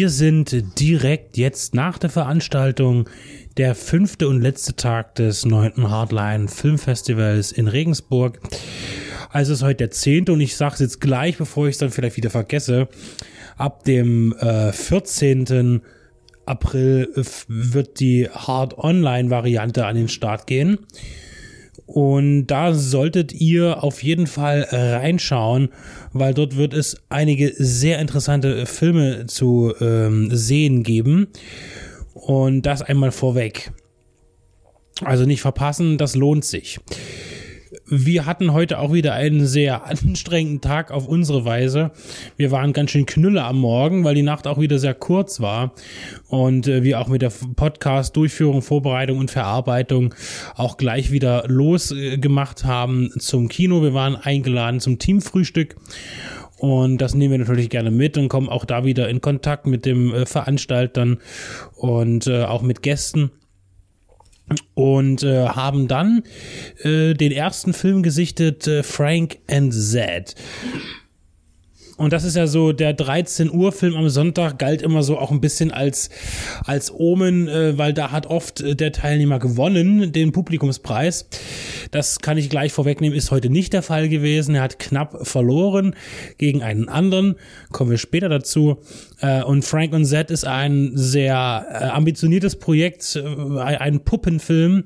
[0.00, 3.06] Wir sind direkt jetzt nach der Veranstaltung
[3.58, 8.40] der fünfte und letzte Tag des neunten Hardline Filmfestivals in Regensburg.
[9.28, 11.90] Also ist heute der zehnte und ich sage es jetzt gleich, bevor ich es dann
[11.90, 12.88] vielleicht wieder vergesse.
[13.58, 15.82] Ab dem äh, 14.
[16.46, 17.10] April
[17.46, 20.78] wird die Hard Online Variante an den Start gehen.
[21.86, 25.70] Und da solltet ihr auf jeden Fall reinschauen,
[26.12, 31.28] weil dort wird es einige sehr interessante Filme zu ähm, sehen geben.
[32.14, 33.72] Und das einmal vorweg.
[35.02, 36.78] Also nicht verpassen, das lohnt sich
[37.86, 41.92] wir hatten heute auch wieder einen sehr anstrengenden Tag auf unsere Weise.
[42.36, 45.72] Wir waren ganz schön knülle am Morgen, weil die Nacht auch wieder sehr kurz war
[46.28, 50.14] und äh, wir auch mit der Podcast-Durchführung, Vorbereitung und Verarbeitung
[50.56, 53.82] auch gleich wieder losgemacht haben zum Kino.
[53.82, 55.76] Wir waren eingeladen zum Teamfrühstück.
[56.58, 59.86] Und das nehmen wir natürlich gerne mit und kommen auch da wieder in Kontakt mit
[59.86, 61.18] dem äh, Veranstaltern
[61.74, 63.30] und äh, auch mit Gästen
[64.74, 66.22] und äh, haben dann
[66.82, 70.34] äh, den ersten Film gesichtet, äh, Frank and Zed.
[72.00, 75.30] Und das ist ja so, der 13 Uhr Film am Sonntag galt immer so auch
[75.30, 76.08] ein bisschen als,
[76.64, 81.28] als Omen, äh, weil da hat oft äh, der Teilnehmer gewonnen, den Publikumspreis.
[81.90, 84.54] Das kann ich gleich vorwegnehmen, ist heute nicht der Fall gewesen.
[84.54, 85.94] Er hat knapp verloren
[86.38, 87.36] gegen einen anderen.
[87.70, 88.78] Kommen wir später dazu.
[89.20, 94.84] Äh, und Frank und Z ist ein sehr äh, ambitioniertes Projekt, äh, ein Puppenfilm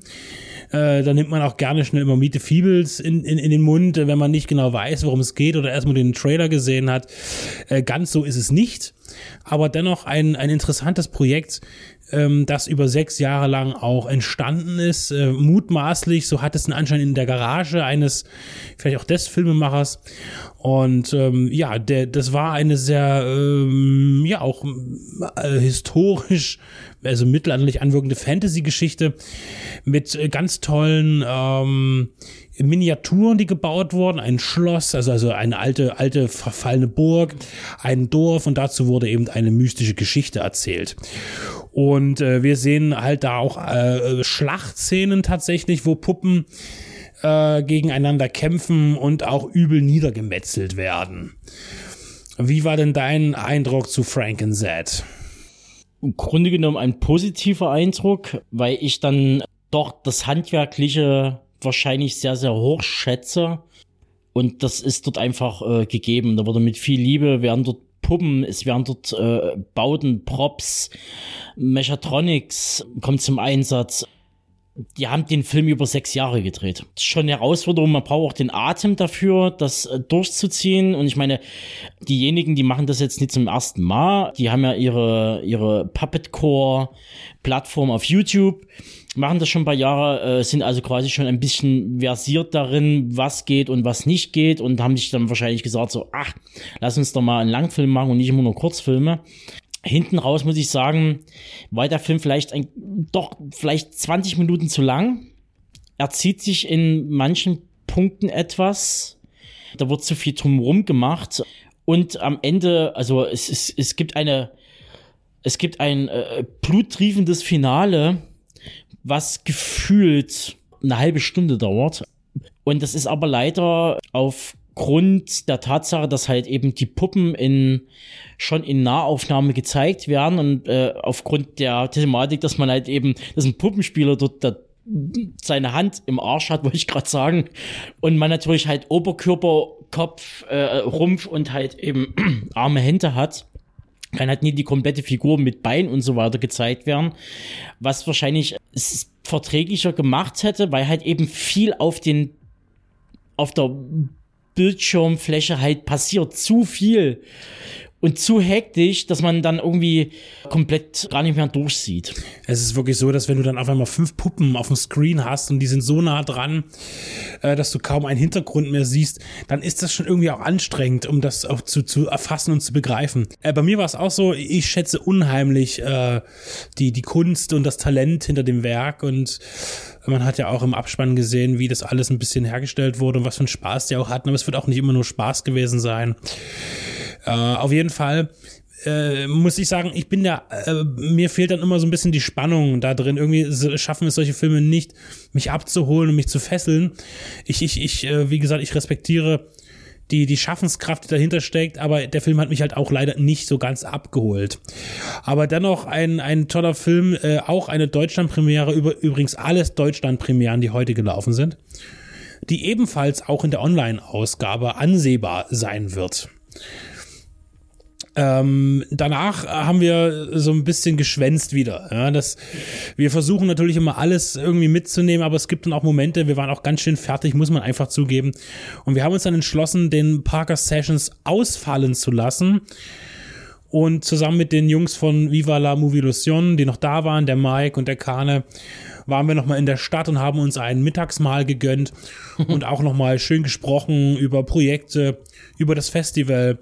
[0.71, 4.17] da nimmt man auch gerne schnell immer Miete Fiebels in, in, in den Mund, wenn
[4.17, 7.04] man nicht genau weiß, worum es geht oder erstmal den Trailer gesehen hat.
[7.69, 8.93] Äh, ganz so ist es nicht,
[9.43, 11.61] aber dennoch ein, ein interessantes Projekt,
[12.11, 15.11] ähm, das über sechs Jahre lang auch entstanden ist.
[15.11, 18.25] Äh, mutmaßlich, so hat es einen Anschein in der Garage eines,
[18.77, 19.99] vielleicht auch des Filmemachers.
[20.57, 24.65] Und ähm, ja, der, das war eine sehr, ähm, ja, auch
[25.35, 26.59] äh, historisch,
[27.03, 29.13] also mittelalterlich anwirkende Fantasy-Geschichte
[29.83, 32.09] mit äh, ganz tollen ähm,
[32.57, 37.35] Miniaturen, die gebaut wurden, ein Schloss, also, also eine alte, alte verfallene Burg,
[37.81, 40.95] ein Dorf und dazu wurde eben eine mystische Geschichte erzählt.
[41.71, 46.45] Und äh, wir sehen halt da auch äh, Schlachtszenen tatsächlich, wo Puppen
[47.21, 51.35] äh, gegeneinander kämpfen und auch übel niedergemetzelt werden.
[52.37, 55.03] Wie war denn dein Eindruck zu Frank and Zed?
[56.01, 62.53] Im Grunde genommen ein positiver Eindruck, weil ich dann doch das Handwerkliche wahrscheinlich sehr, sehr
[62.53, 63.59] hoch schätze.
[64.33, 66.35] Und das ist dort einfach äh, gegeben.
[66.35, 70.91] Da wurde mit viel Liebe, werden dort Puppen, es werden dort äh, Bauten, Props,
[71.55, 74.05] Mechatronics kommt zum Einsatz.
[74.97, 76.85] Die haben den Film über sechs Jahre gedreht.
[76.99, 77.91] Schon eine Herausforderung.
[77.91, 80.95] Man braucht auch den Atem dafür, das äh, durchzuziehen.
[80.95, 81.39] Und ich meine,
[82.01, 84.33] diejenigen, die machen das jetzt nicht zum ersten Mal.
[84.37, 86.89] Die haben ja ihre, ihre Puppet Core
[87.41, 88.67] Plattform auf YouTube
[89.15, 93.15] machen das schon ein paar Jahre, äh, sind also quasi schon ein bisschen versiert darin,
[93.17, 96.33] was geht und was nicht geht und haben sich dann wahrscheinlich gesagt so, ach,
[96.79, 99.21] lass uns doch mal einen Langfilm machen und nicht immer nur Kurzfilme.
[99.83, 101.19] Hinten raus muss ich sagen,
[101.69, 102.67] war der Film vielleicht ein,
[103.11, 105.27] doch vielleicht 20 Minuten zu lang.
[105.97, 109.19] Er zieht sich in manchen Punkten etwas.
[109.77, 111.43] Da wird zu viel drumherum gemacht.
[111.85, 114.51] Und am Ende, also es, es, es gibt eine,
[115.43, 118.23] es gibt ein äh, bluttriefendes Finale,
[119.05, 122.03] was gefühlt eine halbe Stunde dauert.
[122.63, 127.81] Und das ist aber leider aufgrund der Tatsache, dass halt eben die Puppen in
[128.37, 133.45] schon in Nahaufnahme gezeigt werden und äh, aufgrund der Thematik, dass man halt eben, dass
[133.45, 134.59] ein Puppenspieler dort der,
[135.41, 137.45] seine Hand im Arsch hat, wollte ich gerade sagen,
[138.01, 142.13] und man natürlich halt Oberkörper, Kopf, äh, Rumpf und halt eben
[142.55, 143.45] arme Hände hat
[144.15, 147.13] kann halt nie die komplette Figur mit Bein und so weiter gezeigt werden,
[147.79, 152.31] was wahrscheinlich es verträglicher gemacht hätte, weil halt eben viel auf den
[153.37, 153.69] auf der
[154.53, 157.21] Bildschirmfläche halt passiert, zu viel
[158.05, 160.11] und zu hektisch, dass man dann irgendwie
[160.47, 162.13] komplett gar nicht mehr durchsieht.
[162.45, 165.25] Es ist wirklich so, dass wenn du dann auf einmal fünf Puppen auf dem Screen
[165.25, 166.65] hast und die sind so nah dran,
[167.41, 171.07] äh, dass du kaum einen Hintergrund mehr siehst, dann ist das schon irgendwie auch anstrengend,
[171.07, 173.27] um das auch zu, zu erfassen und zu begreifen.
[173.41, 176.21] Äh, bei mir war es auch so, ich schätze unheimlich äh,
[176.77, 179.39] die, die Kunst und das Talent hinter dem Werk und
[180.07, 183.25] man hat ja auch im Abspann gesehen, wie das alles ein bisschen hergestellt wurde und
[183.25, 185.43] was für einen Spaß die auch hatten, aber es wird auch nicht immer nur Spaß
[185.43, 186.15] gewesen sein.
[187.25, 188.29] Äh, auf jeden Fall
[188.85, 192.11] äh, muss ich sagen, ich bin da, äh, mir fehlt dann immer so ein bisschen
[192.11, 193.17] die Spannung da drin.
[193.17, 194.93] Irgendwie schaffen es solche Filme nicht,
[195.33, 196.91] mich abzuholen und mich zu fesseln.
[197.45, 199.47] Ich, ich, ich, äh, wie gesagt, ich respektiere
[200.11, 203.47] die, die Schaffenskraft, die dahinter steckt, aber der Film hat mich halt auch leider nicht
[203.47, 204.59] so ganz abgeholt.
[205.23, 210.69] Aber dennoch ein, ein toller Film, äh, auch eine Deutschlandpremiere, über, übrigens alles Deutschlandpremieren, die
[210.69, 211.57] heute gelaufen sind,
[212.49, 216.29] die ebenfalls auch in der Online-Ausgabe ansehbar sein wird.
[218.17, 221.89] Ähm, danach haben wir so ein bisschen geschwänzt wieder.
[221.91, 222.37] Ja, das,
[222.95, 226.49] wir versuchen natürlich immer alles irgendwie mitzunehmen, aber es gibt dann auch Momente, wir waren
[226.49, 228.31] auch ganz schön fertig, muss man einfach zugeben.
[228.85, 232.61] Und wir haben uns dann entschlossen, den Parker Sessions ausfallen zu lassen.
[233.69, 237.77] Und zusammen mit den Jungs von Viva la Movilusion, die noch da waren, der Mike
[237.77, 238.45] und der Kane,
[239.05, 241.93] waren wir nochmal in der Stadt und haben uns ein Mittagsmahl gegönnt
[242.47, 245.19] und auch nochmal schön gesprochen über Projekte,
[245.57, 246.57] über das Festival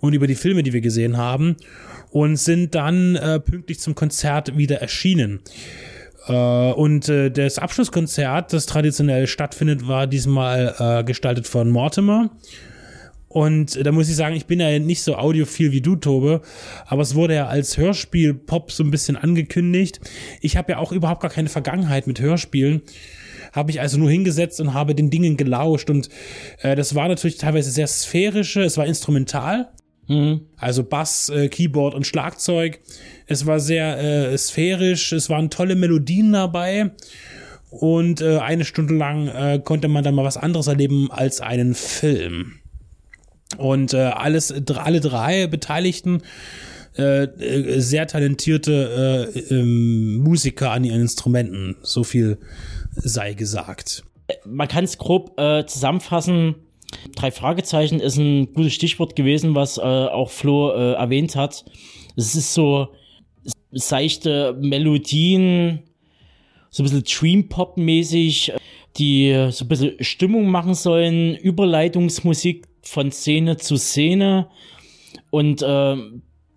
[0.00, 1.56] und über die Filme, die wir gesehen haben
[2.10, 5.40] und sind dann äh, pünktlich zum Konzert wieder erschienen.
[6.26, 6.32] Äh,
[6.72, 12.30] und äh, das Abschlusskonzert, das traditionell stattfindet, war diesmal äh, gestaltet von Mortimer.
[13.28, 16.40] Und da muss ich sagen, ich bin ja nicht so audiophil wie du, Tobe,
[16.86, 20.00] aber es wurde ja als Hörspiel-Pop so ein bisschen angekündigt.
[20.40, 22.82] Ich habe ja auch überhaupt gar keine Vergangenheit mit Hörspielen
[23.52, 25.88] habe ich also nur hingesetzt und habe den Dingen gelauscht.
[25.88, 26.08] Und
[26.60, 29.68] äh, das war natürlich teilweise sehr sphärische, es war instrumental.
[30.06, 30.42] Mhm.
[30.56, 32.80] Also Bass, äh, Keyboard und Schlagzeug.
[33.26, 36.92] Es war sehr äh, sphärisch, es waren tolle Melodien dabei.
[37.70, 41.74] Und äh, eine Stunde lang äh, konnte man dann mal was anderes erleben als einen
[41.74, 42.57] Film.
[43.56, 46.22] Und äh, alles, alle drei Beteiligten
[46.98, 51.76] äh, äh, sehr talentierte äh, ähm, Musiker an ihren Instrumenten.
[51.82, 52.38] So viel
[52.96, 54.02] sei gesagt.
[54.44, 56.56] Man kann es grob äh, zusammenfassen.
[57.14, 61.64] Drei Fragezeichen ist ein gutes Stichwort gewesen, was äh, auch Flo äh, erwähnt hat.
[62.16, 62.88] Es ist so
[63.70, 65.84] seichte Melodien,
[66.70, 68.52] so ein bisschen Dream-Pop-mäßig,
[68.96, 74.48] die so ein bisschen Stimmung machen sollen, Überleitungsmusik von Szene zu Szene
[75.30, 75.96] und äh,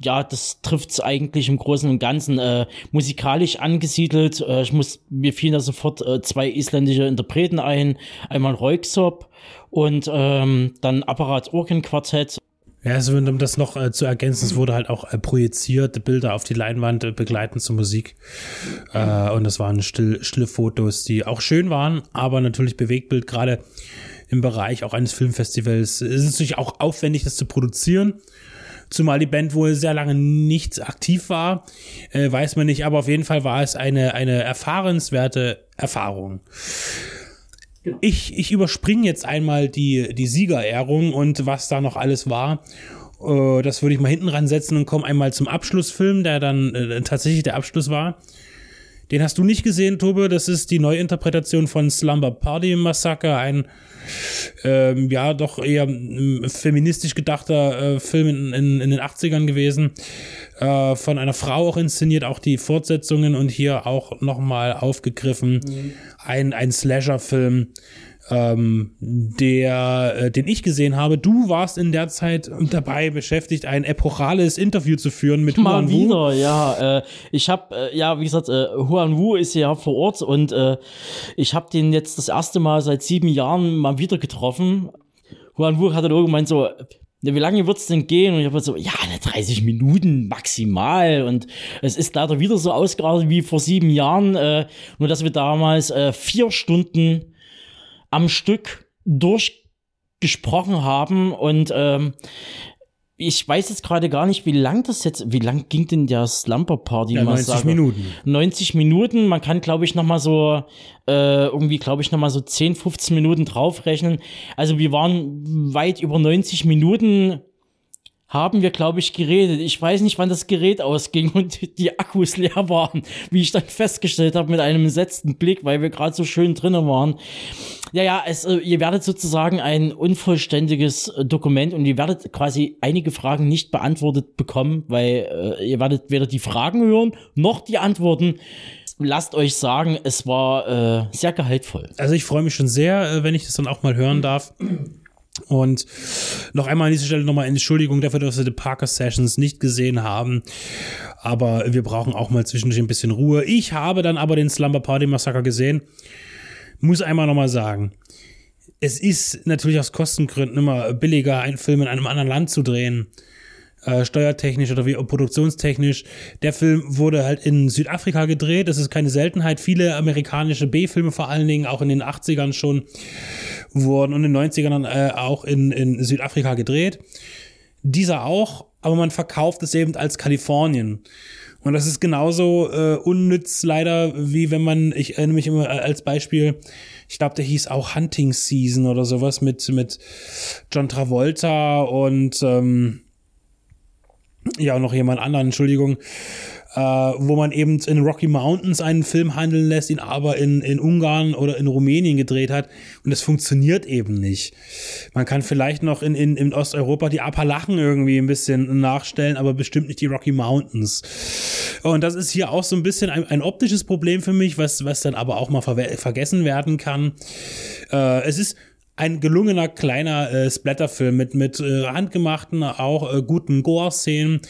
[0.03, 2.39] ja, das trifft's eigentlich im Großen und Ganzen.
[2.39, 7.97] Äh, musikalisch angesiedelt, äh, ich muss, mir fielen da sofort äh, zwei isländische Interpreten ein.
[8.29, 9.29] Einmal Reuksop
[9.69, 12.37] und ähm, dann Apparat Orgenquartett.
[12.83, 16.33] Ja, also um das noch äh, zu ergänzen, es wurde halt auch äh, projiziert, Bilder
[16.33, 18.15] auf die Leinwand äh, begleitend zur Musik.
[18.93, 23.59] Äh, und das waren still, stille Fotos, die auch schön waren, aber natürlich Bewegtbild, gerade
[24.31, 26.01] im Bereich auch eines Filmfestivals.
[26.01, 28.15] Es ist natürlich auch aufwendig, das zu produzieren.
[28.89, 31.65] Zumal die Band wohl sehr lange nicht aktiv war,
[32.11, 36.41] äh, weiß man nicht, aber auf jeden Fall war es eine, eine erfahrenswerte Erfahrung.
[38.01, 42.63] Ich, ich überspringe jetzt einmal die, die Siegerehrung und was da noch alles war.
[43.21, 47.01] Äh, das würde ich mal hinten ransetzen und komme einmal zum Abschlussfilm, der dann äh,
[47.01, 48.17] tatsächlich der Abschluss war.
[49.11, 50.29] Den hast du nicht gesehen, Tobe.
[50.29, 53.65] Das ist die Neuinterpretation von Slumber Party Massacre, ein
[54.63, 59.91] ähm, ja doch eher ähm, feministisch gedachter äh, Film in, in, in, den 80ern gewesen.
[60.59, 65.61] Äh, von einer Frau auch inszeniert, auch die Fortsetzungen und hier auch nochmal aufgegriffen.
[65.65, 65.93] Mhm.
[66.17, 67.67] Ein, ein Slasher-Film
[68.29, 71.17] ähm, der, äh, den ich gesehen habe.
[71.17, 75.91] Du warst in der Zeit dabei beschäftigt, ein epochales Interview zu führen mit Mal Huan
[75.91, 76.05] Wu.
[76.05, 76.97] wieder, ja.
[76.97, 80.51] Äh, ich habe, äh, ja, wie gesagt, äh, Huan Wu ist ja vor Ort und
[80.51, 80.77] äh,
[81.35, 84.89] ich habe den jetzt das erste Mal seit sieben Jahren mal wieder getroffen.
[85.57, 86.67] Huan Wu hat dann irgendwann so,
[87.21, 88.33] wie lange wird's denn gehen?
[88.33, 88.91] Und ich habe so, ja,
[89.23, 91.23] 30 Minuten maximal.
[91.23, 91.47] Und
[91.81, 94.35] es ist leider wieder so ausgerastet wie vor sieben Jahren.
[94.35, 94.65] Äh,
[94.97, 97.30] nur, dass wir damals äh, vier Stunden
[98.11, 102.13] am Stück durchgesprochen haben und ähm,
[103.23, 106.25] ich weiß jetzt gerade gar nicht, wie lang das jetzt, wie lang ging denn der
[106.25, 107.13] Slumber Party?
[107.13, 107.67] Ja, 90 sage?
[107.67, 108.05] Minuten.
[108.25, 109.27] 90 Minuten.
[109.27, 110.63] Man kann, glaube ich, noch mal so
[111.07, 114.19] äh, irgendwie, glaube ich, noch mal so 10, 15 Minuten draufrechnen.
[114.57, 117.41] Also wir waren weit über 90 Minuten
[118.31, 119.59] haben wir, glaube ich, geredet.
[119.59, 123.63] Ich weiß nicht, wann das Gerät ausging und die Akkus leer waren, wie ich dann
[123.63, 127.15] festgestellt habe mit einem entsetzten Blick, weil wir gerade so schön drinnen waren.
[127.91, 132.77] Ja, ja, es, äh, ihr werdet sozusagen ein unvollständiges äh, Dokument und ihr werdet quasi
[132.79, 137.77] einige Fragen nicht beantwortet bekommen, weil äh, ihr werdet weder die Fragen hören noch die
[137.77, 138.35] Antworten
[139.03, 141.89] lasst euch sagen, es war äh, sehr gehaltvoll.
[141.97, 144.53] Also ich freue mich schon sehr, äh, wenn ich das dann auch mal hören darf.
[145.51, 145.85] Und
[146.53, 150.01] noch einmal an dieser Stelle nochmal Entschuldigung dafür, dass wir die Parker Sessions nicht gesehen
[150.01, 150.43] haben.
[151.17, 153.43] Aber wir brauchen auch mal zwischendurch ein bisschen Ruhe.
[153.43, 155.81] Ich habe dann aber den Slumber Party Massaker gesehen.
[156.79, 157.91] Muss einmal nochmal sagen.
[158.79, 163.07] Es ist natürlich aus Kostengründen immer billiger, einen Film in einem anderen Land zu drehen.
[163.85, 166.03] Äh, steuertechnisch oder wie produktionstechnisch.
[166.41, 168.67] Der Film wurde halt in Südafrika gedreht.
[168.67, 169.59] Das ist keine Seltenheit.
[169.59, 172.83] Viele amerikanische B-Filme, vor allen Dingen auch in den 80ern schon,
[173.71, 176.99] wurden und in den 90ern äh, auch in, in Südafrika gedreht.
[177.83, 181.01] Dieser auch, aber man verkauft es eben als Kalifornien.
[181.63, 186.01] Und das ist genauso äh, unnütz leider, wie wenn man, ich erinnere mich immer als
[186.01, 186.59] Beispiel,
[187.07, 189.99] ich glaube, der hieß auch Hunting Season oder sowas mit, mit
[190.71, 193.00] John Travolta und ähm,
[194.57, 195.97] ja, noch jemand anderen, Entschuldigung,
[196.73, 200.79] äh, wo man eben in Rocky Mountains einen Film handeln lässt, ihn aber in, in
[200.79, 202.69] Ungarn oder in Rumänien gedreht hat.
[203.03, 204.53] Und das funktioniert eben nicht.
[205.13, 209.53] Man kann vielleicht noch in, in, in Osteuropa die Appalachen irgendwie ein bisschen nachstellen, aber
[209.53, 211.01] bestimmt nicht die Rocky Mountains.
[211.83, 214.85] Und das ist hier auch so ein bisschen ein, ein optisches Problem für mich, was,
[214.85, 217.13] was dann aber auch mal ver vergessen werden kann.
[217.91, 218.55] Äh, es ist
[218.95, 224.41] ein gelungener kleiner äh, Splatterfilm mit, mit äh, handgemachten, auch äh, guten Gore-Szenen,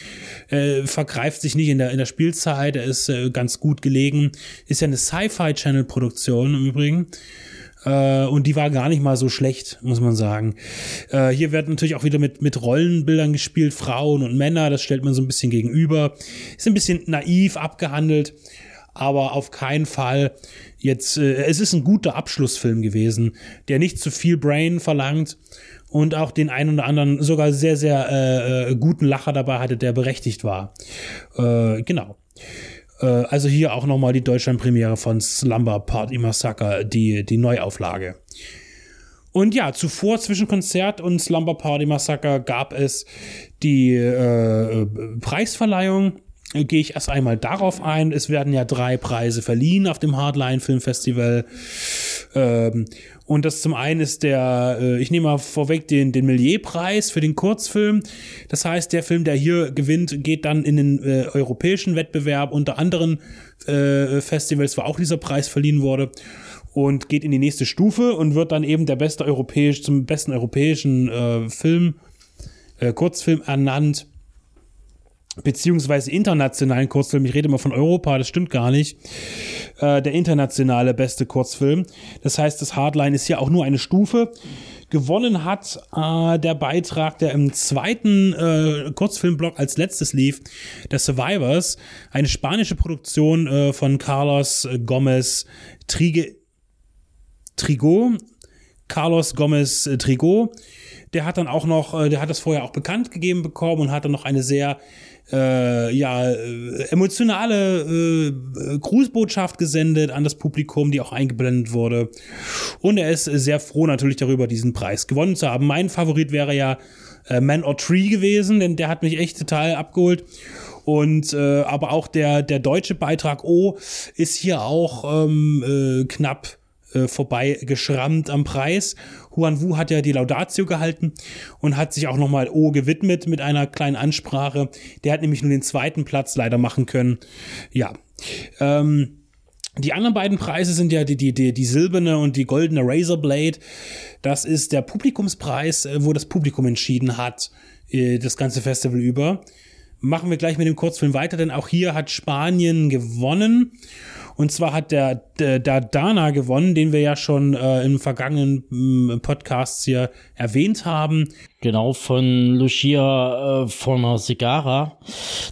[0.48, 4.32] äh, vergreift sich nicht in der, in der Spielzeit, er ist äh, ganz gut gelegen,
[4.66, 7.06] ist ja eine Sci-Fi-Channel-Produktion im Übrigen.
[7.84, 10.54] Äh, und die war gar nicht mal so schlecht, muss man sagen.
[11.10, 15.04] Äh, hier wird natürlich auch wieder mit, mit Rollenbildern gespielt, Frauen und Männer, das stellt
[15.04, 16.14] man so ein bisschen gegenüber.
[16.56, 18.34] Ist ein bisschen naiv abgehandelt
[18.94, 20.32] aber auf keinen Fall
[20.78, 23.36] jetzt, äh, es ist ein guter Abschlussfilm gewesen,
[23.68, 25.38] der nicht zu viel Brain verlangt
[25.88, 29.76] und auch den einen oder anderen sogar sehr, sehr äh, äh guten Lacher dabei hatte,
[29.76, 30.74] der berechtigt war.
[31.36, 32.16] Äh, genau.
[33.00, 38.16] Äh, also hier auch nochmal die Deutschlandpremiere von Slumber Party Massacre, die, die Neuauflage.
[39.32, 43.06] Und ja, zuvor zwischen Konzert und Slumber Party Massacre gab es
[43.62, 44.86] die äh,
[45.20, 46.20] Preisverleihung
[46.52, 48.12] gehe ich erst einmal darauf ein.
[48.12, 51.44] Es werden ja drei Preise verliehen auf dem Hardline Film Festival.
[52.34, 52.84] Ähm,
[53.24, 57.20] und das zum einen ist der, äh, ich nehme mal vorweg den, den Millier-Preis für
[57.20, 58.02] den Kurzfilm.
[58.48, 62.78] Das heißt, der Film, der hier gewinnt, geht dann in den äh, europäischen Wettbewerb unter
[62.78, 63.20] anderen
[63.66, 66.10] äh, Festivals, wo auch dieser Preis verliehen wurde.
[66.74, 70.32] Und geht in die nächste Stufe und wird dann eben der beste europäisch, zum besten
[70.32, 71.94] europäischen äh, Film,
[72.80, 74.06] äh, Kurzfilm ernannt
[75.42, 77.24] beziehungsweise internationalen Kurzfilm.
[77.24, 78.98] Ich rede immer von Europa, das stimmt gar nicht.
[79.78, 81.86] Äh, der internationale beste Kurzfilm.
[82.22, 84.32] Das heißt, das Hardline ist hier auch nur eine Stufe.
[84.90, 90.40] Gewonnen hat äh, der Beitrag, der im zweiten äh, Kurzfilmblock als letztes lief,
[90.90, 91.78] der Survivors,
[92.10, 95.46] eine spanische Produktion äh, von Carlos Gomez
[95.86, 96.36] Trige,
[97.56, 98.12] Trigo.
[98.88, 100.52] Carlos Gomez Trigo.
[101.14, 103.90] Der hat dann auch noch, äh, der hat das vorher auch bekannt gegeben bekommen und
[103.90, 104.78] hat dann noch eine sehr
[105.32, 112.10] äh, ja, äh, emotionale äh, Grußbotschaft gesendet an das Publikum, die auch eingeblendet wurde.
[112.80, 115.66] Und er ist sehr froh natürlich darüber, diesen Preis gewonnen zu haben.
[115.66, 116.78] Mein Favorit wäre ja
[117.28, 120.24] äh, Man or Tree gewesen, denn der hat mich echt total abgeholt.
[120.84, 123.78] Und äh, aber auch der, der deutsche Beitrag O
[124.16, 126.58] ist hier auch ähm, äh, knapp
[126.94, 128.96] äh, vorbei geschrammt am Preis.
[129.34, 131.12] Huan Wu hat ja die Laudatio gehalten
[131.60, 134.68] und hat sich auch nochmal O gewidmet mit einer kleinen Ansprache.
[135.04, 137.18] Der hat nämlich nur den zweiten Platz leider machen können.
[137.72, 137.92] Ja.
[138.60, 139.18] Ähm,
[139.78, 143.58] die anderen beiden Preise sind ja die, die, die, die silberne und die goldene Razorblade.
[144.20, 147.50] Das ist der Publikumspreis, äh, wo das Publikum entschieden hat,
[147.88, 149.42] äh, das ganze Festival über.
[150.00, 153.72] Machen wir gleich mit dem Kurzfilm weiter, denn auch hier hat Spanien gewonnen.
[154.36, 159.10] Und zwar hat der, der, der Dana gewonnen, den wir ja schon äh, im vergangenen
[159.10, 161.28] äh, Podcast hier erwähnt haben.
[161.60, 164.98] Genau, von Lucia äh, von Segara,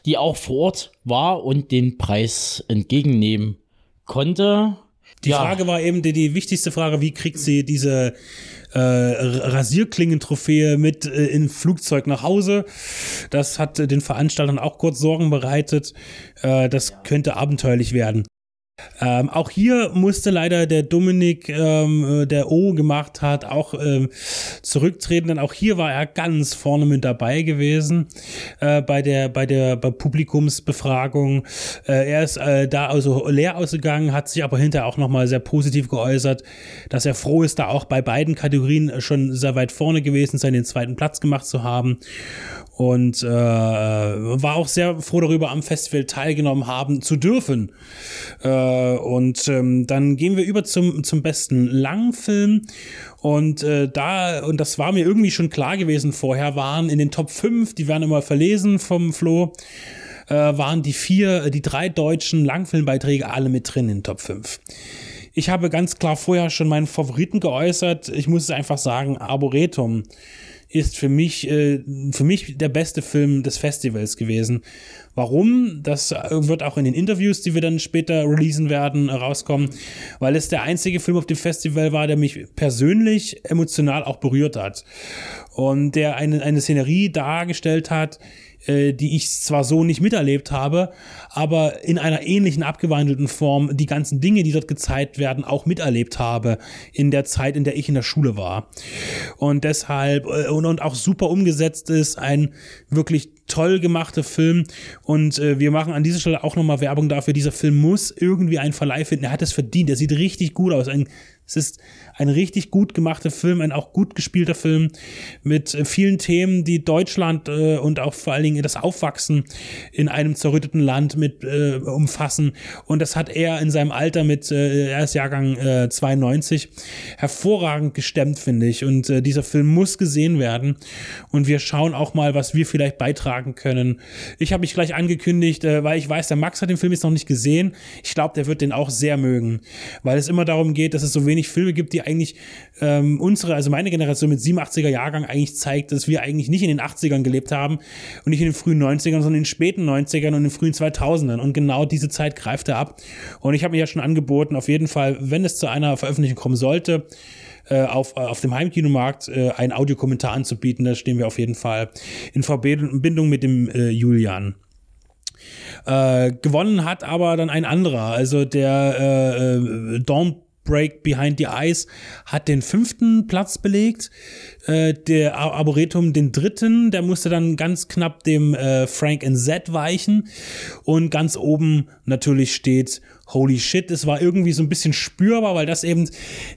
[0.06, 3.56] die auch vor Ort war und den Preis entgegennehmen
[4.04, 4.76] konnte.
[5.25, 5.38] Die ja.
[5.38, 8.14] Frage war eben die, die wichtigste Frage, wie kriegt sie diese
[8.72, 12.64] äh, Rasierklingentrophäe mit äh, in Flugzeug nach Hause.
[13.30, 15.92] Das hat äh, den Veranstaltern auch kurz Sorgen bereitet.
[16.42, 18.25] Äh, das könnte abenteuerlich werden.
[19.00, 24.10] Ähm, auch hier musste leider der Dominik, ähm, äh, der O gemacht hat, auch ähm,
[24.62, 28.08] zurücktreten, denn auch hier war er ganz vorne mit dabei gewesen
[28.60, 31.46] äh, bei der bei der bei Publikumsbefragung.
[31.87, 35.40] Äh, er ist äh, da also leer ausgegangen, hat sich aber hinterher auch nochmal sehr
[35.40, 36.42] positiv geäußert,
[36.88, 40.52] dass er froh ist, da auch bei beiden Kategorien schon sehr weit vorne gewesen sein,
[40.52, 41.99] den zweiten Platz gemacht zu haben
[42.80, 47.72] und äh, war auch sehr froh darüber, am Festival teilgenommen haben zu dürfen.
[48.42, 52.62] Äh, und ähm, dann gehen wir über zum, zum besten Langfilm.
[53.18, 57.10] Und äh, da, und das war mir irgendwie schon klar gewesen vorher, waren in den
[57.10, 59.52] Top 5, die werden immer verlesen vom Flo,
[60.28, 64.58] äh, waren die vier, die drei deutschen Langfilmbeiträge alle mit drin in den Top 5.
[65.34, 68.08] Ich habe ganz klar vorher schon meinen Favoriten geäußert.
[68.08, 70.04] Ich muss es einfach sagen, Arboretum
[70.70, 74.62] ist für mich, äh, für mich der beste Film des Festivals gewesen.
[75.16, 75.80] Warum?
[75.82, 79.70] Das wird auch in den Interviews, die wir dann später releasen werden, rauskommen,
[80.20, 84.56] weil es der einzige Film auf dem Festival war, der mich persönlich emotional auch berührt
[84.56, 84.84] hat
[85.54, 88.20] und der eine, eine Szenerie dargestellt hat,
[88.66, 90.92] äh, die ich zwar so nicht miterlebt habe,
[91.30, 96.18] aber in einer ähnlichen abgewandelten Form die ganzen Dinge, die dort gezeigt werden, auch miterlebt
[96.18, 96.58] habe
[96.92, 98.68] in der Zeit, in der ich in der Schule war.
[99.36, 102.52] Und deshalb äh, und, und auch super umgesetzt ist, ein
[102.88, 104.64] wirklich toll gemachter Film.
[105.02, 108.58] Und äh, wir machen an dieser Stelle auch nochmal Werbung dafür, dieser Film muss irgendwie
[108.58, 111.08] einen Verleih finden, er hat es verdient, er sieht richtig gut aus, ein
[111.50, 111.80] es ist
[112.20, 114.88] ein richtig gut gemachter Film, ein auch gut gespielter Film
[115.42, 119.44] mit äh, vielen Themen, die Deutschland äh, und auch vor allen Dingen das Aufwachsen
[119.92, 122.52] in einem zerrütteten Land mit äh, umfassen.
[122.86, 126.68] Und das hat er in seinem Alter mit, äh, er ist Jahrgang äh, 92,
[127.18, 128.84] hervorragend gestemmt, finde ich.
[128.84, 130.76] Und äh, dieser Film muss gesehen werden.
[131.30, 134.00] Und wir schauen auch mal, was wir vielleicht beitragen können.
[134.38, 137.02] Ich habe mich gleich angekündigt, äh, weil ich weiß, der Max hat den Film jetzt
[137.02, 137.72] noch nicht gesehen.
[138.04, 139.60] Ich glaube, der wird den auch sehr mögen,
[140.02, 142.34] weil es immer darum geht, dass es so wenig wenig Filme gibt, die eigentlich
[142.80, 146.68] ähm, unsere, also meine Generation mit 87er Jahrgang eigentlich zeigt, dass wir eigentlich nicht in
[146.68, 147.78] den 80ern gelebt haben
[148.24, 150.72] und nicht in den frühen 90ern, sondern in den späten 90ern und in den frühen
[150.72, 151.38] 2000ern.
[151.38, 153.00] Und genau diese Zeit greift er ab.
[153.40, 156.36] Und ich habe mir ja schon angeboten, auf jeden Fall, wenn es zu einer Veröffentlichung
[156.36, 157.06] kommen sollte,
[157.68, 160.84] äh, auf, äh, auf dem Heimkinomarkt äh, einen Audiokommentar anzubieten.
[160.84, 161.90] Da stehen wir auf jeden Fall
[162.32, 164.56] in Verbindung mit dem äh, Julian.
[165.86, 171.44] Äh, gewonnen hat aber dann ein anderer, also der äh, äh Dawn Break Behind the
[171.44, 171.86] Eyes
[172.26, 174.10] hat den fünften Platz belegt.
[174.66, 176.90] Äh, der Arboretum den dritten.
[176.90, 180.28] Der musste dann ganz knapp dem äh, Frank and Z weichen.
[180.84, 183.00] Und ganz oben natürlich steht
[183.34, 186.08] holy shit, es war irgendwie so ein bisschen spürbar, weil das eben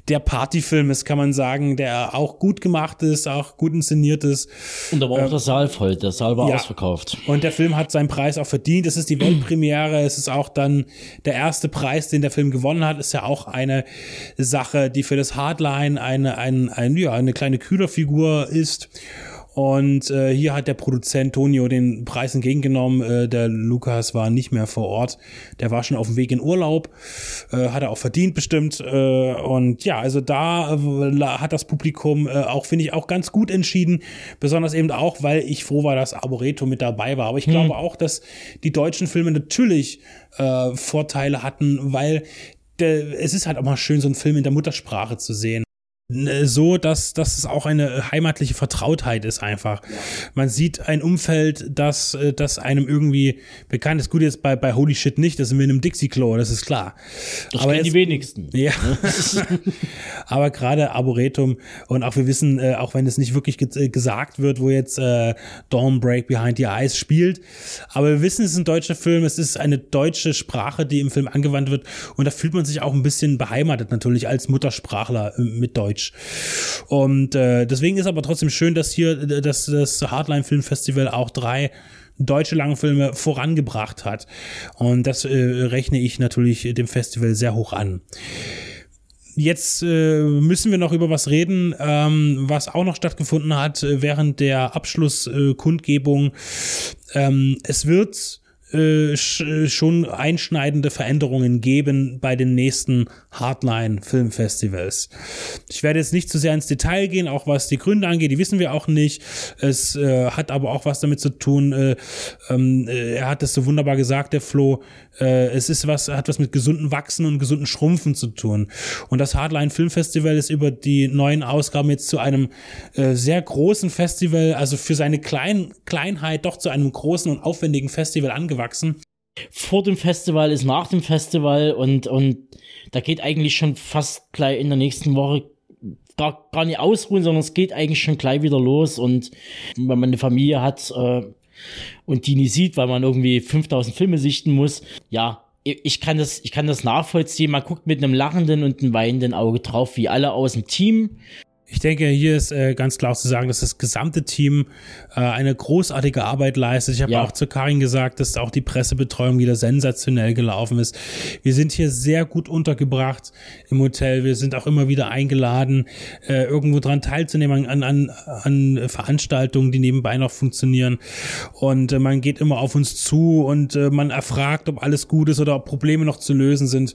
[0.08, 4.50] der Partyfilm ist, kann man sagen, der auch gut gemacht ist, auch gut inszeniert ist.
[4.92, 6.56] Und da war auch äh, der Saal voll, der Saal war ja.
[6.56, 7.18] ausverkauft.
[7.27, 8.86] Und der Film hat seinen Preis auch verdient.
[8.86, 10.86] Es ist die Weltpremiere, es ist auch dann
[11.25, 13.86] der erste Preis, den der Film gewonnen hat, ist ja auch eine
[14.38, 18.90] Sache, die für das Hardline eine, ein, ein, ja, eine kleine Kühlerfigur ist.
[19.53, 23.01] Und äh, hier hat der Produzent Tonio den Preis entgegengenommen.
[23.01, 25.18] Äh, der Lukas war nicht mehr vor Ort.
[25.59, 26.89] Der war schon auf dem Weg in Urlaub.
[27.51, 28.79] Äh, hat er auch verdient bestimmt.
[28.79, 33.31] Äh, und ja, also da äh, hat das Publikum äh, auch, finde ich, auch ganz
[33.31, 34.01] gut entschieden.
[34.39, 37.27] Besonders eben auch, weil ich froh war, dass Arboreto mit dabei war.
[37.27, 37.53] Aber ich hm.
[37.53, 38.22] glaube auch, dass
[38.63, 40.00] die deutschen Filme natürlich
[40.37, 42.24] äh, Vorteile hatten, weil
[42.79, 45.63] der, es ist halt auch mal schön, so einen Film in der Muttersprache zu sehen
[46.09, 49.81] so, dass, dass es auch eine heimatliche Vertrautheit ist einfach.
[49.83, 49.98] Ja.
[50.33, 53.39] Man sieht ein Umfeld, das, äh, das einem irgendwie
[53.70, 54.09] bekannt ist.
[54.09, 56.66] Gut, jetzt bei, bei Holy Shit nicht, das sind wir in einem Dixie-Klo, das ist
[56.66, 56.96] klar.
[57.51, 58.50] Das Aber jetzt, die wenigsten.
[58.53, 58.74] Ja.
[60.27, 63.89] Aber gerade Arboretum und auch wir wissen, äh, auch wenn es nicht wirklich ge äh,
[63.89, 65.33] gesagt wird, wo jetzt äh,
[65.70, 67.42] Dawn Break Behind the Eyes spielt,
[67.89, 71.09] aber wir wissen, es ist ein deutscher Film, es ist eine deutsche Sprache, die im
[71.09, 71.85] Film angewandt wird
[72.18, 76.02] und da fühlt man sich auch ein bisschen beheimatet natürlich als Muttersprachler äh, mit Deutsch.
[76.03, 76.13] Deutsch.
[76.87, 81.07] Und äh, deswegen ist aber trotzdem schön, dass hier äh, dass das Hardline Film Festival
[81.07, 81.72] auch drei
[82.20, 84.27] deutsche Langfilme vorangebracht hat.
[84.75, 88.01] Und das äh, rechne ich natürlich dem Festival sehr hoch an.
[89.35, 94.03] Jetzt äh, müssen wir noch über was reden, ähm, was auch noch stattgefunden hat äh,
[94.03, 96.33] während der Abschlusskundgebung.
[97.16, 98.42] ähm, es wird
[98.74, 105.09] äh, schon einschneidende Veränderungen geben bei den nächsten Hardline-Filmfestivals.
[105.69, 108.37] Ich werde jetzt nicht zu sehr ins Detail gehen, auch was die Gründe angeht, die
[108.37, 109.22] wissen wir auch nicht.
[109.59, 111.96] Es äh, hat aber auch was damit zu tun, äh,
[112.50, 114.83] ähm, äh, er hat es so wunderbar gesagt, der Flo,
[115.19, 118.72] äh, es ist was, hat was mit gesunden Wachsen und gesunden Schrumpfen zu tun.
[119.09, 122.50] Und das Hardline Filmfestival ist über die neuen Ausgaben jetzt zu einem
[122.93, 127.89] äh, sehr großen Festival, also für seine Klein Kleinheit doch zu einem großen und aufwendigen
[127.89, 129.01] Festival angewachsen.
[129.51, 132.37] Vor dem Festival ist nach dem Festival und, und
[132.94, 135.50] da geht eigentlich schon fast gleich in der nächsten Woche
[136.16, 139.32] gar, gar nicht ausruhen, sondern es geht eigentlich schon gleich wieder los und
[139.75, 141.24] wenn man eine Familie hat, äh,
[142.06, 144.82] und die nie sieht, weil man irgendwie 5000 Filme sichten muss.
[145.10, 147.51] Ja, ich kann das, ich kann das nachvollziehen.
[147.51, 151.20] Man guckt mit einem lachenden und einem weinenden Auge drauf, wie alle aus dem Team.
[151.74, 154.68] Ich denke, hier ist äh, ganz klar zu sagen, dass das gesamte Team
[155.16, 156.94] äh, eine großartige Arbeit leistet.
[156.94, 157.24] Ich habe ja.
[157.24, 160.96] auch zu Karin gesagt, dass auch die Pressebetreuung wieder sensationell gelaufen ist.
[161.42, 163.31] Wir sind hier sehr gut untergebracht
[163.72, 164.24] im Hotel.
[164.24, 165.88] Wir sind auch immer wieder eingeladen,
[166.27, 168.12] äh, irgendwo dran teilzunehmen an, an,
[168.44, 171.00] an Veranstaltungen, die nebenbei noch funktionieren.
[171.53, 175.27] Und äh, man geht immer auf uns zu und äh, man erfragt, ob alles gut
[175.27, 176.94] ist oder ob Probleme noch zu lösen sind.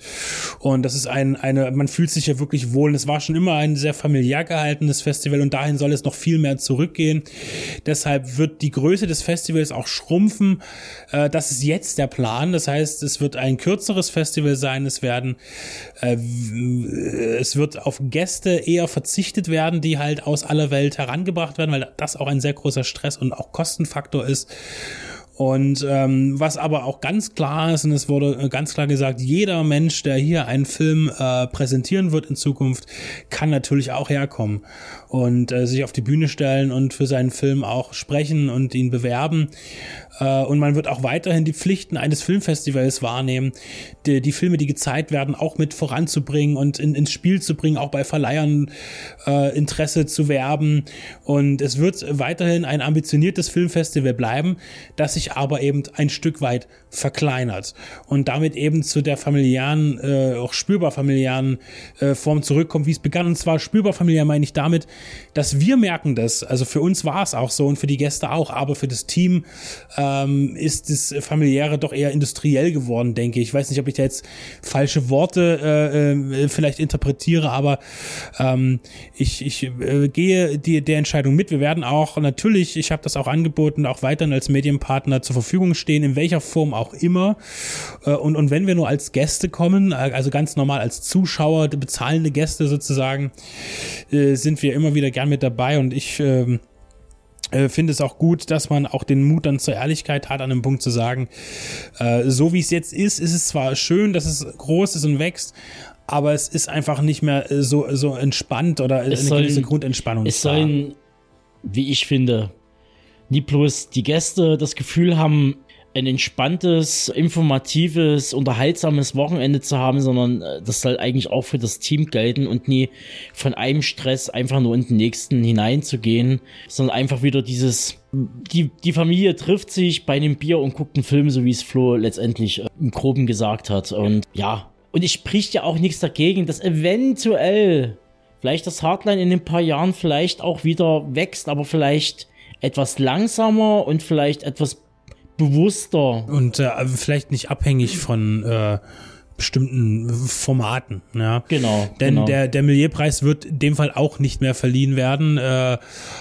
[0.61, 2.91] Und das ist ein, eine, man fühlt sich ja wirklich wohl.
[2.91, 6.05] Und es war schon immer ein sehr familiär gehalten zurückhaltendes Festival und dahin soll es
[6.05, 7.23] noch viel mehr zurückgehen.
[7.87, 10.63] Deshalb wird die Größe des Festivals auch schrumpfen.
[11.11, 12.53] Äh, das ist jetzt der Plan.
[12.53, 14.87] Das heißt, es wird ein kürzeres Festival sein.
[14.87, 15.37] Es werden,
[16.01, 16.17] äh,
[17.39, 21.89] es wird auf Gäste eher verzichtet werden, die halt aus aller Welt herangebracht werden, weil
[21.97, 24.49] das auch ein sehr großer Stress und auch Kostenfaktor ist.
[25.39, 29.63] Und ähm, was aber auch ganz klar ist, und es wurde ganz klar gesagt, jeder
[29.63, 32.87] Mensch, der hier einen Film äh, präsentieren wird in Zukunft,
[33.31, 34.65] kann natürlich auch herkommen
[35.07, 38.91] und äh, sich auf die Bühne stellen und für seinen Film auch sprechen und ihn
[38.91, 39.51] bewerben.
[40.19, 43.53] Äh, und man wird auch weiterhin die Pflichten eines Filmfestivals wahrnehmen,
[44.07, 47.77] die, die Filme, die gezeigt werden, auch mit voranzubringen und in, ins Spiel zu bringen,
[47.77, 48.71] auch bei Verleihern
[49.27, 50.85] äh, Interesse zu werben.
[51.25, 54.57] Und es wird weiterhin ein ambitioniertes Filmfestival bleiben,
[54.97, 57.75] das sich aber eben ein Stück weit verkleinert
[58.07, 61.59] und damit eben zu der familiären, äh, auch spürbar familiären
[62.01, 63.27] äh, Form zurückkommt, wie es begann.
[63.27, 64.87] Und zwar spürbar familiär meine ich damit,
[65.35, 68.31] dass wir merken das, also für uns war es auch so und für die Gäste
[68.31, 69.45] auch, aber für das Team
[70.09, 73.49] ähm, ist das familiäre doch eher industriell geworden, denke ich.
[73.49, 74.25] Ich weiß nicht, ob ich da jetzt
[74.63, 77.79] falsche Worte äh, äh, vielleicht interpretiere, aber
[78.39, 78.81] ähm,
[79.17, 81.51] ich, ich äh, gehe die, der Entscheidung mit.
[81.51, 85.75] Wir werden auch natürlich, ich habe das auch angeboten, auch weiterhin als Medienpartner zur Verfügung
[85.75, 87.37] stehen, in welcher Form auch immer.
[88.05, 91.69] Äh, und, und wenn wir nur als Gäste kommen, äh, also ganz normal als Zuschauer,
[91.69, 93.33] bezahlende Gäste sozusagen,
[94.11, 96.61] äh, sind wir immer wieder gern mit dabei und ich ähm,
[97.51, 100.51] äh, finde es auch gut, dass man auch den Mut dann zur Ehrlichkeit hat, an
[100.51, 101.29] einem Punkt zu sagen,
[101.99, 105.19] äh, so wie es jetzt ist, ist es zwar schön, dass es groß ist und
[105.19, 105.55] wächst,
[106.07, 110.27] aber es ist einfach nicht mehr äh, so, so entspannt oder es eine gewisse Grundentspannung.
[110.27, 110.95] Es sollen,
[111.63, 112.51] wie ich finde,
[113.29, 115.57] nie bloß die Gäste das Gefühl haben,
[115.99, 121.79] ein entspanntes, informatives, unterhaltsames Wochenende zu haben, sondern äh, das soll eigentlich auch für das
[121.79, 122.89] Team gelten und nie
[123.33, 128.93] von einem Stress einfach nur in den nächsten hineinzugehen, sondern einfach wieder dieses, die, die
[128.93, 132.61] Familie trifft sich bei einem Bier und guckt einen Film, so wie es Flo letztendlich
[132.63, 133.93] äh, im Groben gesagt hat.
[133.93, 137.99] Und ja, und ich spricht ja auch nichts dagegen, dass eventuell
[138.41, 142.29] vielleicht das Hardline in ein paar Jahren vielleicht auch wieder wächst, aber vielleicht
[142.61, 144.83] etwas langsamer und vielleicht etwas
[145.39, 146.29] bewusster.
[146.29, 148.79] Und äh, vielleicht nicht abhängig von äh,
[149.39, 151.01] bestimmten Formaten.
[151.15, 151.45] Ja.
[151.49, 151.89] Genau.
[152.01, 152.27] Denn genau.
[152.27, 155.79] Der, der Milieurpreis wird in dem Fall auch nicht mehr verliehen werden äh,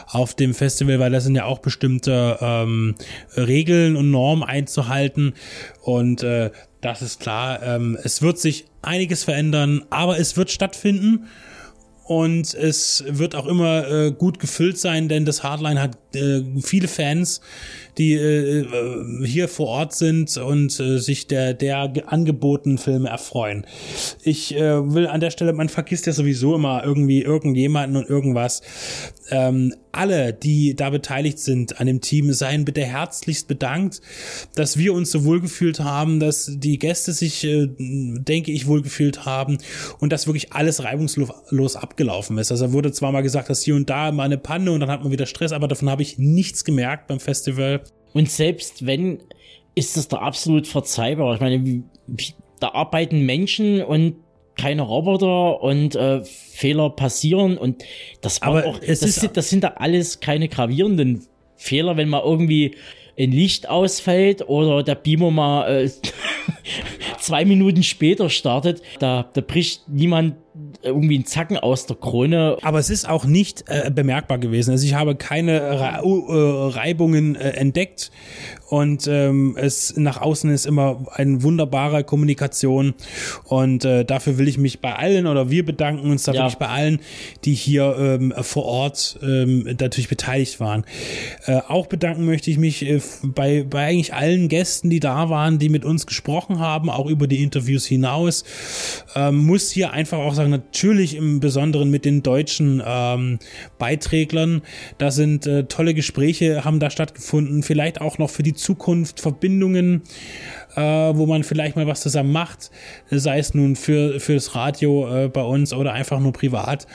[0.08, 2.96] auf dem Festival, weil da sind ja auch bestimmte ähm,
[3.36, 5.34] Regeln und Normen einzuhalten.
[5.82, 7.62] Und äh, das ist klar.
[7.64, 11.28] Ähm, es wird sich einiges verändern, aber es wird stattfinden
[12.08, 16.88] und es wird auch immer äh, gut gefüllt sein, denn das Hardline hat äh, viele
[16.88, 17.42] Fans,
[17.98, 23.66] die äh, äh, hier vor Ort sind und äh, sich der, der angebotenen Filme erfreuen.
[24.22, 28.62] Ich äh, will an der Stelle, man vergisst ja sowieso immer irgendwie irgendjemanden und irgendwas.
[29.30, 34.02] Ähm, alle, die da beteiligt sind an dem Team, seien bitte herzlichst bedankt,
[34.54, 39.58] dass wir uns so wohlgefühlt haben, dass die Gäste sich, äh, denke ich, wohlgefühlt haben
[40.00, 42.52] und dass wirklich alles reibungslos abgelaufen ist.
[42.52, 45.02] Also wurde zwar mal gesagt, dass hier und da mal eine Panne und dann hat
[45.02, 47.82] man wieder Stress, aber davon habe ich nichts gemerkt beim Festival.
[48.14, 49.20] Und selbst wenn,
[49.76, 51.36] ist das da absolut verzeihbar.
[51.36, 51.84] Ich meine,
[52.60, 54.16] da arbeiten Menschen und
[54.58, 57.84] keine Roboter und äh, Fehler passieren und
[58.22, 62.24] das war Aber auch, das, ist, das sind da alles keine gravierenden Fehler, wenn mal
[62.24, 62.76] irgendwie
[63.20, 65.90] ein Licht ausfällt oder der Beamer mal äh,
[67.20, 70.36] zwei Minuten später startet, da, da bricht niemand
[70.82, 72.58] irgendwie einen Zacken aus der Krone.
[72.62, 74.72] Aber es ist auch nicht äh, bemerkbar gewesen.
[74.72, 78.12] Also ich habe keine Re uh, Reibungen äh, entdeckt
[78.70, 82.96] und ähm, es nach außen ist immer eine wunderbare Kommunikation
[83.46, 86.60] und äh, dafür will ich mich bei allen oder wir bedanken uns natürlich ja.
[86.60, 87.00] bei allen,
[87.46, 90.84] die hier ähm, vor Ort ähm, natürlich beteiligt waren.
[91.46, 95.60] Äh, auch bedanken möchte ich mich äh, bei, bei eigentlich allen Gästen, die da waren,
[95.60, 98.44] die mit uns gesprochen haben, auch über die Interviews hinaus.
[99.16, 103.40] Ähm, muss hier einfach auch sagen, natürlich im Besonderen mit den deutschen ähm,
[103.78, 104.62] Beiträglern.
[104.98, 110.04] Da sind äh, tolle Gespräche, haben da stattgefunden, vielleicht auch noch für die Zukunft Verbindungen
[110.78, 112.70] äh, wo man vielleicht mal was zusammen macht,
[113.10, 116.86] sei es nun für, für das Radio äh, bei uns oder einfach nur privat.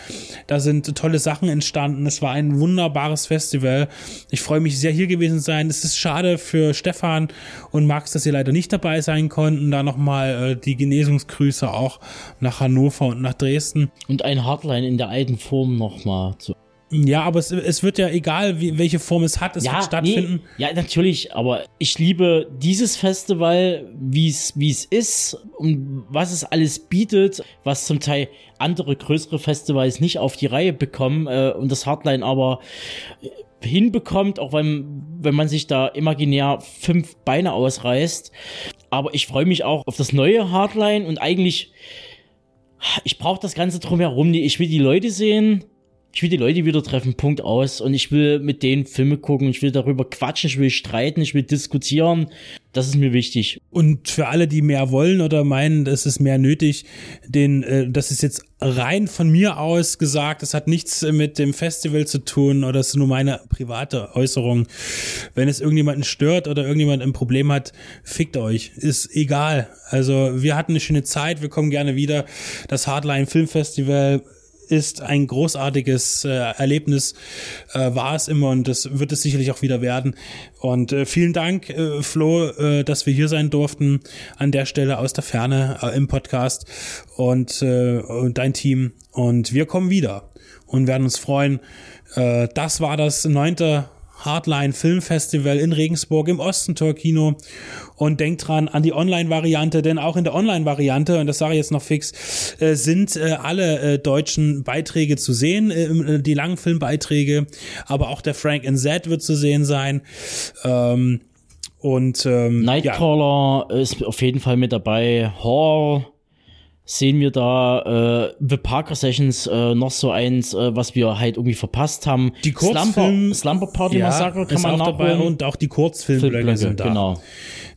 [0.46, 2.06] Da sind tolle Sachen entstanden.
[2.06, 3.88] Es war ein wunderbares Festival.
[4.30, 5.68] Ich freue mich sehr, hier gewesen zu sein.
[5.68, 7.28] Es ist schade für Stefan
[7.72, 9.72] und Max, dass sie leider nicht dabei sein konnten.
[9.72, 11.98] Da nochmal äh, die Genesungsgrüße auch
[12.38, 13.90] nach Hannover und nach Dresden.
[14.06, 16.54] Und ein Hardline in der alten Form nochmal zu
[16.92, 19.84] Ja, aber es, es wird ja egal, wie, welche Form es hat, es ja, wird
[19.84, 20.42] stattfinden.
[20.58, 26.78] Nee, ja, natürlich, aber ich liebe dieses Festival, wie es ist und was es alles
[26.78, 28.28] bietet, was zum Teil
[28.58, 32.60] andere größere Festivals nicht auf die Reihe bekommen äh, und das Hardline aber
[33.62, 38.32] hinbekommt, auch wenn, wenn man sich da imaginär fünf Beine ausreißt.
[38.90, 41.72] Aber ich freue mich auch auf das neue Hardline und eigentlich,
[43.04, 44.34] ich brauche das Ganze drumherum.
[44.34, 45.64] Ich will die Leute sehen,
[46.14, 47.80] ich will die Leute wieder treffen, Punkt aus.
[47.80, 51.32] Und ich will mit denen Filme gucken, ich will darüber quatschen, ich will streiten, ich
[51.32, 52.26] will diskutieren.
[52.72, 53.60] Das ist mir wichtig.
[53.70, 56.84] Und für alle, die mehr wollen oder meinen, es ist mehr nötig,
[57.26, 61.52] den, äh, das ist jetzt rein von mir aus gesagt, das hat nichts mit dem
[61.52, 64.66] Festival zu tun oder das ist nur meine private Äußerung.
[65.34, 67.72] Wenn es irgendjemanden stört oder irgendjemand ein Problem hat,
[68.04, 68.72] fickt euch.
[68.76, 69.68] Ist egal.
[69.88, 72.26] Also wir hatten eine schöne Zeit, wir kommen gerne wieder.
[72.68, 74.22] Das Hardline Filmfestival
[74.72, 77.14] ist ein großartiges äh, Erlebnis,
[77.74, 80.16] äh, war es immer und das wird es sicherlich auch wieder werden.
[80.60, 84.00] Und äh, vielen Dank, äh, Flo, äh, dass wir hier sein durften
[84.38, 86.64] an der Stelle aus der Ferne äh, im Podcast
[87.16, 88.92] und, äh, und dein Team.
[89.10, 90.30] Und wir kommen wieder
[90.66, 91.60] und werden uns freuen.
[92.14, 93.90] Äh, das war das neunte
[94.24, 97.36] Hardline Filmfestival in Regensburg im Ostentor Kino
[97.96, 101.58] und denkt dran an die Online-Variante, denn auch in der Online-Variante, und das sage ich
[101.58, 106.56] jetzt noch fix, äh, sind äh, alle äh, deutschen Beiträge zu sehen, äh, die langen
[106.56, 107.46] Filmbeiträge,
[107.86, 110.02] aber auch der Frank and Z wird zu sehen sein.
[110.64, 111.20] Ähm,
[111.78, 113.80] und ähm, Nightcrawler ja.
[113.80, 115.32] ist auf jeden Fall mit dabei.
[115.42, 116.11] Horror
[116.84, 121.36] sehen wir da äh, The Parker Sessions äh, noch so eins, äh, was wir halt
[121.36, 122.32] irgendwie verpasst haben.
[122.44, 126.56] Die Kurzfilm, Slumber, Slumber Party ja, Massaker kann man auch dabei und auch die Kurzfilmblöcke
[126.56, 126.88] sind da.
[126.88, 127.20] Genau.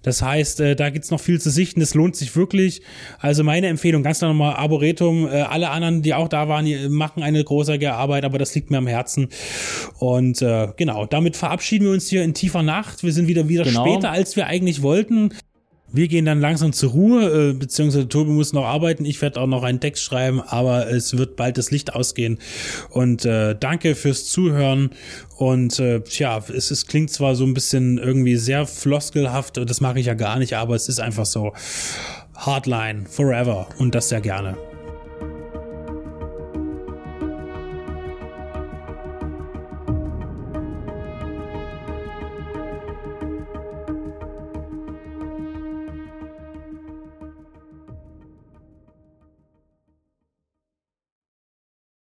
[0.06, 1.80] Das heißt, äh, da gibt's noch viel zu sichten.
[1.80, 2.84] Das lohnt sich wirklich.
[3.20, 5.28] Also meine Empfehlung, ganz nochmal Arboretum.
[5.28, 8.70] Äh, alle anderen, die auch da waren, die machen eine großartige Arbeit, aber das liegt
[8.70, 9.30] mir am Herzen.
[9.98, 13.04] Und äh, genau, damit verabschieden wir uns hier in tiefer Nacht.
[13.04, 13.84] Wir sind wieder wieder genau.
[13.84, 15.32] später, als wir eigentlich wollten.
[15.95, 19.05] Wir gehen dann langsam zur Ruhe, äh, beziehungsweise Tobi muss noch arbeiten.
[19.05, 22.38] Ich werde auch noch einen Text schreiben, aber es wird bald das Licht ausgehen.
[22.89, 24.89] Und äh, danke fürs Zuhören.
[25.38, 29.99] Und äh, tja, es, es klingt zwar so ein bisschen irgendwie sehr floskelhaft, das mache
[30.01, 31.53] ich ja gar nicht, aber es ist einfach so
[32.36, 34.58] Hardline forever und das sehr gerne.